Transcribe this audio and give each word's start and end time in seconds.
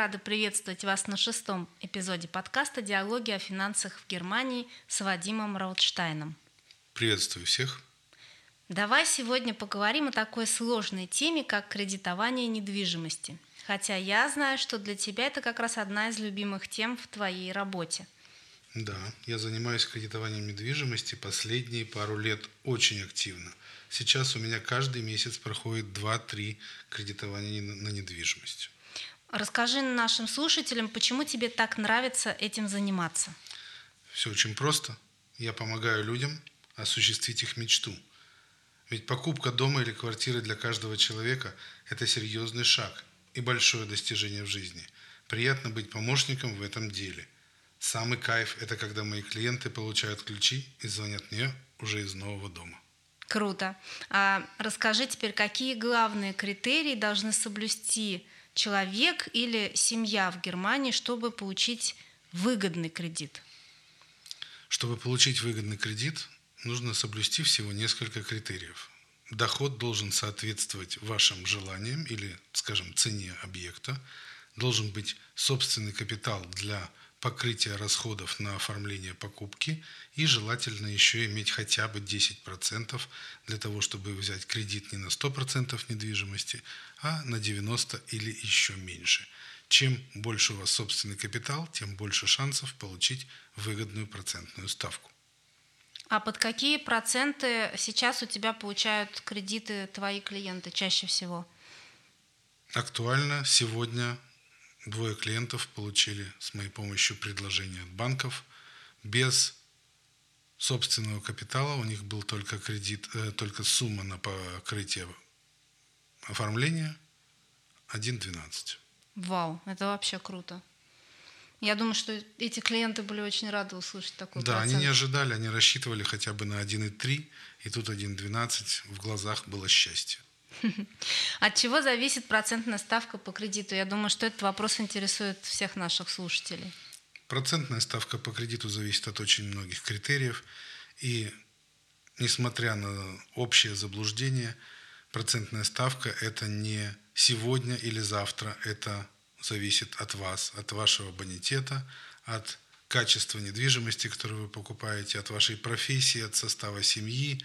рады 0.00 0.16
приветствовать 0.16 0.82
вас 0.82 1.08
на 1.08 1.18
шестом 1.18 1.68
эпизоде 1.82 2.26
подкаста 2.26 2.80
«Диалоги 2.80 3.32
о 3.32 3.38
финансах 3.38 4.00
в 4.00 4.08
Германии» 4.08 4.66
с 4.88 5.02
Вадимом 5.02 5.58
Раутштайном. 5.58 6.36
Приветствую 6.94 7.44
всех. 7.44 7.82
Давай 8.70 9.04
сегодня 9.04 9.52
поговорим 9.52 10.08
о 10.08 10.10
такой 10.10 10.46
сложной 10.46 11.06
теме, 11.06 11.44
как 11.44 11.68
кредитование 11.68 12.46
недвижимости. 12.46 13.36
Хотя 13.66 13.96
я 13.96 14.30
знаю, 14.30 14.56
что 14.56 14.78
для 14.78 14.96
тебя 14.96 15.26
это 15.26 15.42
как 15.42 15.60
раз 15.60 15.76
одна 15.76 16.08
из 16.08 16.18
любимых 16.18 16.66
тем 16.66 16.96
в 16.96 17.06
твоей 17.06 17.52
работе. 17.52 18.06
Да, 18.74 18.98
я 19.26 19.38
занимаюсь 19.38 19.84
кредитованием 19.84 20.46
недвижимости 20.46 21.14
последние 21.14 21.84
пару 21.84 22.16
лет 22.16 22.48
очень 22.64 23.02
активно. 23.02 23.52
Сейчас 23.90 24.34
у 24.34 24.38
меня 24.38 24.60
каждый 24.60 25.02
месяц 25.02 25.36
проходит 25.36 25.84
2-3 25.88 26.56
кредитования 26.88 27.60
на 27.60 27.90
недвижимость. 27.90 28.70
Расскажи 29.32 29.80
нашим 29.80 30.26
слушателям, 30.26 30.88
почему 30.88 31.24
тебе 31.24 31.48
так 31.48 31.78
нравится 31.78 32.32
этим 32.32 32.68
заниматься. 32.68 33.32
Все 34.12 34.30
очень 34.30 34.54
просто. 34.54 34.96
Я 35.38 35.52
помогаю 35.52 36.04
людям 36.04 36.40
осуществить 36.74 37.42
их 37.42 37.56
мечту. 37.56 37.94
Ведь 38.88 39.06
покупка 39.06 39.52
дома 39.52 39.82
или 39.82 39.92
квартиры 39.92 40.40
для 40.40 40.56
каждого 40.56 40.96
человека– 40.96 41.54
это 41.90 42.06
серьезный 42.06 42.64
шаг 42.64 43.04
и 43.34 43.40
большое 43.40 43.86
достижение 43.86 44.42
в 44.42 44.48
жизни. 44.48 44.84
Приятно 45.28 45.70
быть 45.70 45.90
помощником 45.90 46.54
в 46.56 46.62
этом 46.62 46.90
деле. 46.90 47.26
Самый 47.78 48.18
кайф– 48.18 48.56
это 48.60 48.76
когда 48.76 49.04
мои 49.04 49.22
клиенты 49.22 49.70
получают 49.70 50.22
ключи 50.24 50.68
и 50.80 50.88
звонят 50.88 51.22
мне 51.30 51.52
уже 51.78 52.02
из 52.02 52.14
нового 52.14 52.48
дома. 52.48 52.78
Круто. 53.28 53.76
А 54.08 54.44
расскажи 54.58 55.06
теперь, 55.06 55.32
какие 55.32 55.74
главные 55.74 56.32
критерии 56.32 56.96
должны 56.96 57.32
соблюсти 57.32 58.26
человек 58.54 59.28
или 59.32 59.72
семья 59.74 60.30
в 60.30 60.40
Германии, 60.40 60.90
чтобы 60.90 61.30
получить 61.30 61.96
выгодный 62.32 62.88
кредит? 62.88 63.42
Чтобы 64.68 64.96
получить 64.96 65.40
выгодный 65.42 65.76
кредит, 65.76 66.28
нужно 66.64 66.94
соблюсти 66.94 67.42
всего 67.42 67.72
несколько 67.72 68.22
критериев. 68.22 68.90
Доход 69.30 69.78
должен 69.78 70.12
соответствовать 70.12 70.98
вашим 71.02 71.46
желаниям 71.46 72.04
или, 72.04 72.36
скажем, 72.52 72.94
цене 72.94 73.32
объекта. 73.42 74.00
Должен 74.56 74.90
быть 74.90 75.16
собственный 75.34 75.92
капитал 75.92 76.44
для 76.56 76.90
покрытия 77.20 77.76
расходов 77.76 78.40
на 78.40 78.56
оформление 78.56 79.14
покупки 79.14 79.82
и 80.14 80.26
желательно 80.26 80.86
еще 80.86 81.26
иметь 81.26 81.50
хотя 81.50 81.86
бы 81.88 82.00
10% 82.00 83.00
для 83.46 83.58
того, 83.58 83.80
чтобы 83.80 84.14
взять 84.14 84.46
кредит 84.46 84.92
не 84.92 84.98
на 84.98 85.08
100% 85.08 85.78
недвижимости, 85.88 86.62
а 87.02 87.22
на 87.24 87.36
90% 87.36 88.00
или 88.08 88.30
еще 88.42 88.74
меньше. 88.74 89.26
Чем 89.68 90.02
больше 90.14 90.54
у 90.54 90.56
вас 90.56 90.70
собственный 90.70 91.16
капитал, 91.16 91.68
тем 91.72 91.94
больше 91.94 92.26
шансов 92.26 92.74
получить 92.74 93.26
выгодную 93.56 94.06
процентную 94.06 94.68
ставку. 94.68 95.10
А 96.08 96.18
под 96.18 96.38
какие 96.38 96.76
проценты 96.76 97.70
сейчас 97.76 98.22
у 98.22 98.26
тебя 98.26 98.52
получают 98.52 99.20
кредиты 99.20 99.88
твои 99.92 100.20
клиенты 100.20 100.72
чаще 100.72 101.06
всего? 101.06 101.46
Актуально 102.72 103.44
сегодня 103.44 104.18
Двое 104.86 105.14
клиентов 105.14 105.68
получили 105.68 106.26
с 106.38 106.54
моей 106.54 106.70
помощью 106.70 107.16
предложение 107.16 107.82
от 107.82 107.90
банков 107.90 108.44
без 109.04 109.54
собственного 110.56 111.20
капитала. 111.20 111.74
У 111.74 111.84
них 111.84 112.02
был 112.04 112.22
только 112.22 112.58
кредит, 112.58 113.08
э, 113.14 113.30
только 113.32 113.62
сумма 113.62 114.02
на 114.04 114.18
покрытие 114.18 115.06
оформления 116.22 116.96
1,12. 117.88 118.78
Вау, 119.16 119.60
это 119.66 119.86
вообще 119.86 120.18
круто. 120.18 120.62
Я 121.60 121.74
думаю, 121.74 121.94
что 121.94 122.18
эти 122.38 122.60
клиенты 122.60 123.02
были 123.02 123.20
очень 123.20 123.50
рады 123.50 123.76
услышать 123.76 124.14
такой 124.16 124.42
Да, 124.42 124.52
процент. 124.52 124.72
они 124.76 124.84
не 124.84 124.90
ожидали, 124.90 125.34
они 125.34 125.48
рассчитывали 125.50 126.02
хотя 126.02 126.32
бы 126.32 126.46
на 126.46 126.54
1,3, 126.54 127.28
и 127.64 127.70
тут 127.70 127.90
1,12, 127.90 128.82
в 128.86 128.96
глазах 128.96 129.46
было 129.46 129.68
счастье. 129.68 130.20
От 131.40 131.54
чего 131.54 131.80
зависит 131.80 132.26
процентная 132.28 132.78
ставка 132.78 133.16
по 133.16 133.32
кредиту? 133.32 133.74
Я 133.74 133.86
думаю, 133.86 134.10
что 134.10 134.26
этот 134.26 134.42
вопрос 134.42 134.78
интересует 134.78 135.38
всех 135.42 135.74
наших 135.74 136.10
слушателей. 136.10 136.72
Процентная 137.28 137.80
ставка 137.80 138.18
по 138.18 138.30
кредиту 138.30 138.68
зависит 138.68 139.08
от 139.08 139.20
очень 139.20 139.44
многих 139.44 139.82
критериев. 139.82 140.44
И 141.00 141.32
несмотря 142.18 142.74
на 142.74 143.18
общее 143.34 143.74
заблуждение, 143.74 144.54
процентная 145.12 145.64
ставка– 145.64 146.08
это 146.20 146.46
не 146.46 146.94
сегодня 147.14 147.76
или 147.76 148.00
завтра, 148.00 148.56
это 148.64 149.08
зависит 149.40 149.94
от 149.96 150.14
вас, 150.14 150.52
от 150.56 150.72
вашего 150.72 151.10
бонитета, 151.10 151.90
от 152.24 152.58
качества 152.88 153.38
недвижимости, 153.38 154.08
которую 154.08 154.42
вы 154.42 154.48
покупаете, 154.48 155.18
от 155.18 155.30
вашей 155.30 155.56
профессии, 155.56 156.20
от 156.20 156.36
состава 156.36 156.82
семьи, 156.82 157.42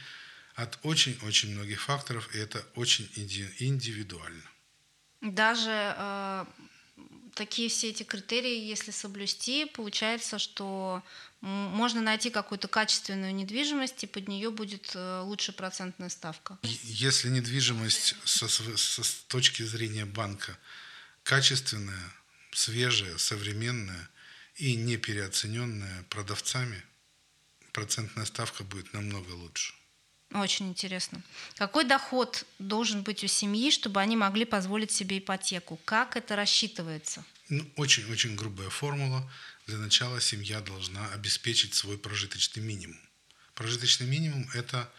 от 0.55 0.79
очень-очень 0.83 1.53
многих 1.53 1.81
факторов, 1.81 2.33
и 2.33 2.38
это 2.38 2.66
очень 2.75 3.09
индивидуально. 3.59 4.43
Даже 5.21 5.95
э, 5.97 6.45
такие 7.33 7.69
все 7.69 7.89
эти 7.89 8.03
критерии, 8.03 8.66
если 8.66 8.91
соблюсти, 8.91 9.66
получается, 9.66 10.39
что 10.39 11.03
можно 11.41 12.01
найти 12.01 12.29
какую-то 12.29 12.67
качественную 12.67 13.35
недвижимость, 13.35 14.03
и 14.03 14.07
под 14.07 14.27
нее 14.27 14.49
будет 14.49 14.91
э, 14.95 15.21
лучше 15.21 15.51
процентная 15.51 16.09
ставка. 16.09 16.57
Если 16.63 17.29
недвижимость 17.29 18.16
со, 18.23 18.47
со, 18.47 18.77
с 18.77 19.13
точки 19.27 19.63
зрения 19.63 20.05
банка 20.05 20.57
качественная, 21.23 22.13
свежая, 22.51 23.17
современная 23.17 24.09
и 24.55 24.75
не 24.75 24.97
переоцененная 24.97 26.03
продавцами, 26.09 26.81
процентная 27.73 28.25
ставка 28.25 28.63
будет 28.63 28.93
намного 28.93 29.31
лучше. 29.31 29.73
Очень 30.35 30.68
интересно. 30.68 31.22
Какой 31.56 31.85
доход 31.85 32.46
должен 32.59 33.03
быть 33.03 33.23
у 33.23 33.28
семьи, 33.28 33.72
чтобы 33.72 34.01
они 34.01 34.18
могли 34.18 34.44
позволить 34.44 34.91
себе 34.91 35.19
ипотеку? 35.19 35.79
Как 35.85 36.18
это 36.18 36.35
рассчитывается? 36.35 37.23
Ну, 37.47 37.66
очень-очень 37.78 38.35
грубая 38.35 38.69
формула. 38.69 39.31
Для 39.66 39.78
начала 39.78 40.19
семья 40.19 40.59
должна 40.59 41.09
обеспечить 41.13 41.73
свой 41.73 41.97
прожиточный 41.97 42.62
минимум. 42.62 43.00
Прожиточный 43.53 44.07
минимум– 44.07 44.50
это 44.53 44.91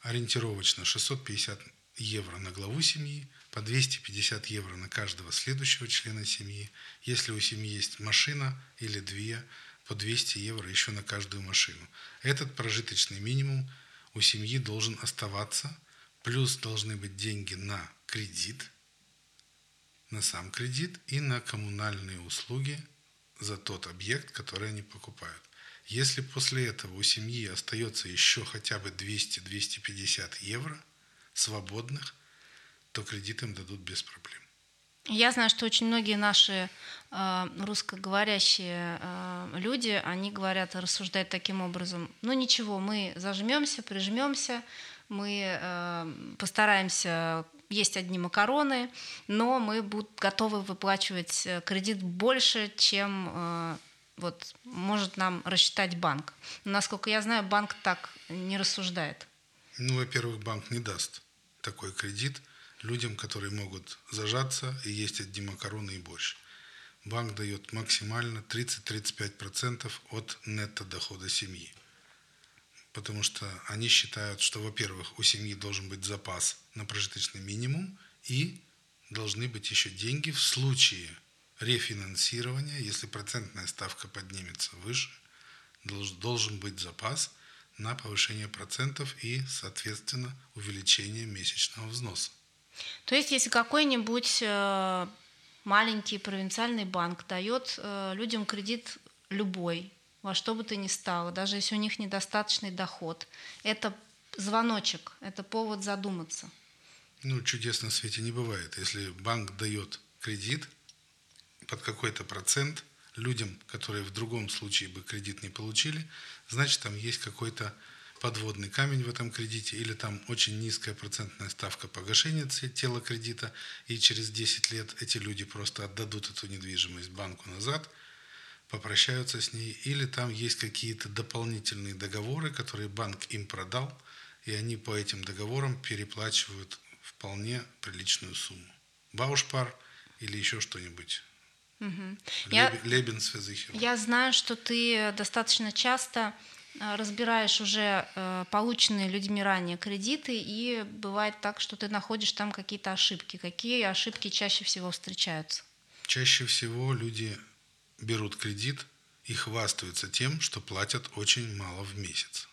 ориентировочно 0.00 0.84
650 0.84 1.60
евро 1.96 2.36
на 2.38 2.50
главу 2.50 2.82
семьи, 2.82 3.28
по 3.52 3.62
250 3.62 4.46
евро 4.46 4.74
на 4.74 4.88
каждого 4.88 5.30
следующего 5.30 5.86
члена 5.86 6.26
семьи. 6.26 6.68
Если 7.02 7.30
у 7.30 7.38
семьи 7.38 7.70
есть 7.70 8.00
машина 8.00 8.60
или 8.78 8.98
две, 8.98 9.40
по 9.86 9.94
200 9.94 10.38
евро 10.38 10.68
еще 10.68 10.90
на 10.90 11.04
каждую 11.04 11.44
машину. 11.44 11.86
Этот 12.22 12.56
прожиточный 12.56 13.20
минимум– 13.20 13.70
у 14.14 14.20
семьи 14.20 14.58
должен 14.58 14.96
оставаться, 15.02 15.76
плюс 16.22 16.56
должны 16.56 16.96
быть 16.96 17.16
деньги 17.16 17.54
на 17.54 17.92
кредит, 18.06 18.70
на 20.10 20.22
сам 20.22 20.50
кредит 20.50 21.00
и 21.08 21.20
на 21.20 21.40
коммунальные 21.40 22.20
услуги 22.20 22.80
за 23.40 23.56
тот 23.56 23.86
объект, 23.88 24.30
который 24.30 24.68
они 24.70 24.82
покупают. 24.82 25.42
Если 25.86 26.22
после 26.22 26.66
этого 26.66 26.94
у 26.94 27.02
семьи 27.02 27.46
остается 27.46 28.08
еще 28.08 28.44
хотя 28.44 28.78
бы 28.78 28.90
200-250 28.90 30.36
евро 30.40 30.82
свободных, 31.34 32.14
то 32.92 33.02
кредит 33.02 33.42
им 33.42 33.54
дадут 33.54 33.80
без 33.80 34.02
проблем. 34.02 34.43
Я 35.06 35.32
знаю, 35.32 35.50
что 35.50 35.66
очень 35.66 35.86
многие 35.86 36.16
наши 36.16 36.70
э, 37.10 37.46
русскоговорящие 37.60 38.98
э, 39.00 39.48
люди, 39.54 40.00
они 40.02 40.30
говорят, 40.30 40.74
рассуждают 40.74 41.28
таким 41.28 41.60
образом, 41.60 42.10
ну 42.22 42.32
ничего, 42.32 42.78
мы 42.78 43.12
зажмемся, 43.14 43.82
прижмемся, 43.82 44.62
мы 45.10 45.58
э, 45.60 46.34
постараемся 46.38 47.44
есть 47.68 47.96
одни 47.98 48.18
макароны, 48.18 48.88
но 49.26 49.58
мы 49.58 49.82
будем 49.82 50.08
готовы 50.18 50.62
выплачивать 50.62 51.48
кредит 51.64 52.02
больше, 52.02 52.70
чем 52.76 53.78
вот, 54.16 54.54
может 54.64 55.16
нам 55.16 55.42
рассчитать 55.44 55.96
банк. 55.96 56.34
Но, 56.64 56.72
насколько 56.72 57.10
я 57.10 57.20
знаю, 57.20 57.42
банк 57.42 57.74
так 57.82 58.10
не 58.28 58.58
рассуждает. 58.58 59.26
Ну, 59.78 59.96
во-первых, 59.96 60.38
банк 60.44 60.70
не 60.70 60.78
даст 60.78 61.22
такой 61.62 61.90
кредит– 61.92 62.40
людям, 62.84 63.16
которые 63.16 63.50
могут 63.50 63.98
зажаться 64.12 64.74
и 64.84 64.92
есть 64.92 65.20
одни 65.20 65.40
макароны 65.40 65.92
и 65.92 65.98
борщ. 65.98 66.36
Банк 67.04 67.34
дает 67.34 67.72
максимально 67.72 68.38
30-35% 68.48 69.90
от 70.10 70.38
нетто 70.46 70.84
дохода 70.84 71.28
семьи. 71.28 71.74
Потому 72.92 73.22
что 73.22 73.50
они 73.66 73.88
считают, 73.88 74.40
что, 74.40 74.62
во-первых, 74.62 75.18
у 75.18 75.22
семьи 75.22 75.54
должен 75.54 75.88
быть 75.88 76.04
запас 76.04 76.58
на 76.74 76.84
прожиточный 76.84 77.40
минимум 77.40 77.98
и 78.24 78.62
должны 79.10 79.48
быть 79.48 79.70
еще 79.70 79.90
деньги 79.90 80.30
в 80.30 80.40
случае 80.40 81.10
рефинансирования, 81.60 82.78
если 82.78 83.06
процентная 83.06 83.66
ставка 83.66 84.08
поднимется 84.08 84.74
выше, 84.76 85.10
должен 85.84 86.58
быть 86.58 86.78
запас 86.80 87.32
на 87.78 87.94
повышение 87.94 88.48
процентов 88.48 89.14
и, 89.22 89.42
соответственно, 89.48 90.34
увеличение 90.54 91.26
месячного 91.26 91.88
взноса. 91.88 92.30
То 93.04 93.14
есть, 93.14 93.30
если 93.30 93.50
какой-нибудь 93.50 94.38
э, 94.42 95.06
маленький 95.64 96.18
провинциальный 96.18 96.84
банк 96.84 97.26
дает 97.26 97.74
э, 97.78 98.12
людям 98.14 98.46
кредит 98.46 98.98
любой, 99.30 99.92
во 100.22 100.34
что 100.34 100.54
бы 100.54 100.64
то 100.64 100.76
ни 100.76 100.88
стало, 100.88 101.32
даже 101.32 101.56
если 101.56 101.74
у 101.74 101.78
них 101.78 101.98
недостаточный 101.98 102.70
доход. 102.70 103.26
Это 103.62 103.94
звоночек, 104.36 105.12
это 105.20 105.42
повод 105.42 105.84
задуматься. 105.84 106.50
Ну, 107.22 107.42
чудес 107.42 107.82
на 107.82 107.90
свете 107.90 108.22
не 108.22 108.32
бывает. 108.32 108.76
Если 108.78 109.10
банк 109.10 109.56
дает 109.56 110.00
кредит 110.20 110.68
под 111.68 111.82
какой-то 111.82 112.24
процент 112.24 112.84
людям, 113.16 113.58
которые 113.66 114.04
в 114.04 114.12
другом 114.12 114.48
случае 114.48 114.88
бы 114.88 115.02
кредит 115.02 115.42
не 115.42 115.48
получили, 115.48 116.06
значит, 116.48 116.80
там 116.80 116.96
есть 116.96 117.18
какой-то 117.18 117.74
подводный 118.24 118.70
камень 118.70 119.04
в 119.04 119.08
этом 119.10 119.30
кредите, 119.30 119.76
или 119.76 119.92
там 119.92 120.18
очень 120.28 120.58
низкая 120.58 120.94
процентная 120.94 121.50
ставка 121.50 121.88
погашения 121.88 122.46
тела 122.46 123.02
кредита, 123.02 123.52
и 123.86 123.98
через 123.98 124.30
10 124.30 124.70
лет 124.70 124.96
эти 125.02 125.18
люди 125.18 125.44
просто 125.44 125.84
отдадут 125.84 126.30
эту 126.30 126.46
недвижимость 126.46 127.10
банку 127.10 127.50
назад, 127.50 127.86
попрощаются 128.70 129.42
с 129.42 129.52
ней, 129.52 129.78
или 129.84 130.06
там 130.06 130.30
есть 130.30 130.58
какие-то 130.58 131.10
дополнительные 131.10 131.92
договоры, 131.92 132.50
которые 132.50 132.88
банк 132.88 133.26
им 133.28 133.46
продал, 133.46 133.92
и 134.46 134.54
они 134.54 134.78
по 134.78 134.96
этим 134.96 135.22
договорам 135.22 135.78
переплачивают 135.82 136.80
вполне 137.02 137.62
приличную 137.82 138.34
сумму. 138.34 138.72
Баушпар 139.12 139.76
или 140.20 140.38
еще 140.38 140.60
что-нибудь. 140.60 141.22
Угу. 141.80 142.16
Лебенсвязыхер. 142.84 143.74
Я 143.74 143.98
знаю, 143.98 144.32
что 144.32 144.56
ты 144.56 145.12
достаточно 145.12 145.72
часто 145.72 146.32
Э, 146.32 146.63
разбираешь 146.80 147.60
уже 147.60 148.08
э, 148.14 148.44
полученные 148.50 149.08
людьми 149.08 149.42
ранее 149.42 149.76
кредиты, 149.76 150.36
и 150.36 150.82
бывает 150.82 151.40
так, 151.40 151.60
что 151.60 151.76
ты 151.76 151.88
находишь 151.88 152.32
там 152.32 152.52
какие-то 152.52 152.92
ошибки. 152.92 153.36
Какие 153.36 153.84
ошибки 153.84 154.28
чаще 154.28 154.64
всего 154.64 154.90
встречаются? 154.90 155.62
Чаще 156.06 156.46
всего 156.46 156.92
люди 156.92 157.38
берут 158.00 158.36
кредит 158.36 158.86
и 159.24 159.34
хвастаются 159.34 160.08
тем, 160.08 160.40
что 160.40 160.60
платят 160.60 161.08
очень 161.16 161.56
мало 161.56 161.84
в 161.84 161.96
месяц, 161.96 162.48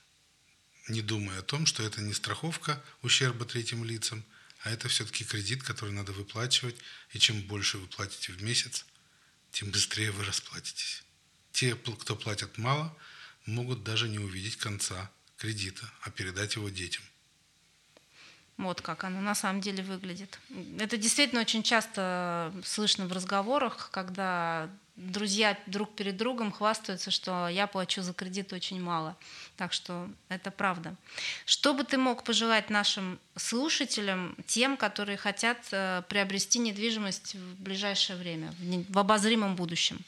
не 0.87 1.01
думая 1.01 1.39
о 1.39 1.43
том, 1.43 1.65
что 1.65 1.83
это 1.83 2.01
не 2.01 2.13
страховка 2.13 2.81
ущерба 3.01 3.45
третьим 3.45 3.83
лицам, 3.83 4.23
а 4.63 4.69
это 4.69 4.87
все-таки 4.87 5.25
кредит, 5.25 5.63
который 5.63 5.91
надо 5.91 6.11
выплачивать, 6.11 6.75
и 7.11 7.19
чем 7.19 7.41
больше 7.41 7.79
вы 7.79 7.87
платите 7.87 8.31
в 8.31 8.43
месяц, 8.43 8.85
тем 9.51 9.71
быстрее 9.71 10.11
вы 10.11 10.23
расплатитесь. 10.23 11.03
Те, 11.51 11.75
кто 11.75 12.15
платят 12.15 12.57
мало– 12.59 12.95
могут 13.45 13.83
даже 13.83 14.07
не 14.07 14.19
увидеть 14.19 14.57
конца 14.57 15.09
кредита, 15.37 15.89
а 16.01 16.11
передать 16.11 16.55
его 16.55 16.69
детям. 16.69 17.03
Вот 18.57 18.81
как 18.81 19.03
оно 19.03 19.21
на 19.21 19.33
самом 19.33 19.59
деле 19.59 19.81
выглядит. 19.81 20.39
Это 20.79 20.95
действительно 20.95 21.41
очень 21.41 21.63
часто 21.63 22.53
слышно 22.63 23.07
в 23.07 23.11
разговорах, 23.11 23.89
когда 23.91 24.69
друзья 24.95 25.57
друг 25.65 25.95
перед 25.95 26.17
другом 26.17 26.51
хвастаются, 26.51 27.09
что 27.11 27.47
я 27.47 27.65
плачу 27.65 28.03
за 28.03 28.13
кредит 28.13 28.53
очень 28.53 28.79
мало. 28.79 29.17
Так 29.57 29.73
что 29.73 30.09
это 30.29 30.51
правда. 30.51 30.95
Что 31.45 31.73
бы 31.73 31.83
ты 31.83 31.97
мог 31.97 32.23
пожелать 32.23 32.69
нашим 32.69 33.19
слушателям, 33.35 34.37
тем, 34.45 34.77
которые 34.77 35.17
хотят 35.17 35.57
э, 35.71 36.03
приобрести 36.07 36.59
недвижимость 36.59 37.35
в 37.35 37.61
ближайшее 37.61 38.17
время, 38.17 38.53
в 38.89 38.99
обозримом 38.99 39.55
будущем? 39.55 39.99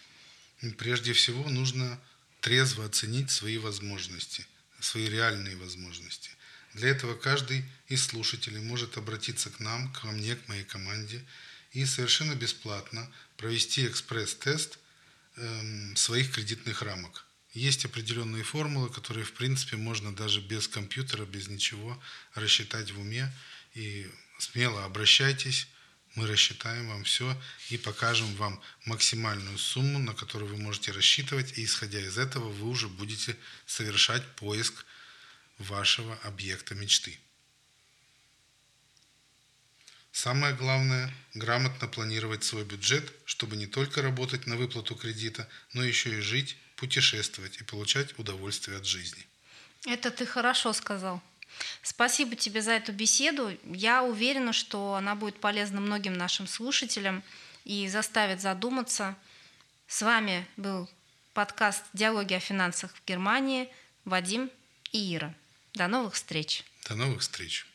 Прежде 0.77 1.13
всего 1.13 1.49
нужно 1.49 1.99
трезво 2.43 2.85
оценить 2.85 3.31
свои 3.31 3.57
возможности, 3.57 4.45
свои 4.81 5.07
реальные 5.07 5.55
возможности. 5.55 6.29
Для 6.73 6.89
этого 6.89 7.15
каждый 7.15 7.63
из 7.87 8.05
слушателей 8.05 8.59
может 8.59 8.97
обратиться 8.97 9.49
к 9.49 9.61
нам, 9.61 9.93
ко 9.93 10.07
мне, 10.07 10.35
к 10.35 10.49
моей 10.49 10.65
команде 10.65 11.23
и 11.71 11.85
совершенно 11.85 12.35
бесплатно 12.35 13.09
провести 13.37 13.87
экспресс-тест 13.87 14.77
э, 15.37 15.95
своих 15.95 16.33
кредитных 16.33 16.81
рамок. 16.81 17.25
Есть 17.53 17.85
определенные 17.85 18.43
формулы, 18.43 18.89
которые, 18.89 19.23
в 19.23 19.31
принципе, 19.31 19.77
можно 19.77 20.13
даже 20.13 20.41
без 20.41 20.67
компьютера, 20.67 21.25
без 21.25 21.47
ничего 21.47 21.97
рассчитать 22.33 22.91
в 22.91 22.99
уме. 22.99 23.31
И 23.73 24.11
смело 24.39 24.83
обращайтесь, 24.83 25.67
мы 26.15 26.27
рассчитаем 26.27 26.87
вам 26.87 27.03
все 27.03 27.35
и 27.69 27.77
покажем 27.77 28.33
вам 28.35 28.61
максимальную 28.85 29.57
сумму, 29.57 29.99
на 29.99 30.13
которую 30.13 30.55
вы 30.55 30.61
можете 30.61 30.91
рассчитывать, 30.91 31.57
и 31.57 31.63
исходя 31.63 31.99
из 31.99 32.17
этого 32.17 32.49
вы 32.49 32.67
уже 32.67 32.87
будете 32.87 33.35
совершать 33.65 34.23
поиск 34.35 34.85
вашего 35.57 36.15
объекта 36.23 36.75
мечты. 36.75 37.19
Самое 40.11 40.53
главное– 40.53 41.11
грамотно 41.33 41.87
планировать 41.87 42.43
свой 42.43 42.63
бюджет, 42.63 43.11
чтобы 43.25 43.55
не 43.55 43.65
только 43.65 44.03
работать 44.03 44.45
на 44.45 44.55
выплату 44.55 44.95
кредита, 44.95 45.49
но 45.73 45.83
еще 45.83 46.19
и 46.19 46.21
жить, 46.21 46.55
путешествовать 46.75 47.57
и 47.57 47.63
получать 47.63 48.19
удовольствие 48.19 48.77
от 48.77 48.85
жизни. 48.85 49.25
Это 49.87 50.11
ты 50.11 50.27
хорошо 50.27 50.73
сказал. 50.73 51.21
Спасибо 51.81 52.35
тебе 52.35 52.61
за 52.61 52.71
эту 52.71 52.91
беседу. 52.91 53.57
Я 53.65 54.03
уверена, 54.03 54.53
что 54.53 54.95
она 54.95 55.15
будет 55.15 55.39
полезна 55.39 55.79
многим 55.79 56.13
нашим 56.13 56.47
слушателям 56.47 57.23
и 57.65 57.87
заставит 57.87 58.41
задуматься. 58.41 59.15
С 59.87 60.01
вами 60.01 60.47
был 60.57 60.89
подкаст 61.33 61.83
«Диалоги 61.93 62.33
о 62.33 62.39
финансах 62.39 62.93
в 62.95 63.07
Германии» 63.07 63.69
Вадим 64.05 64.49
и 64.91 65.15
Ира. 65.15 65.33
До 65.73 65.87
новых 65.87 66.13
встреч. 66.13 66.63
До 66.87 66.95
новых 66.95 67.21
встреч. 67.21 67.65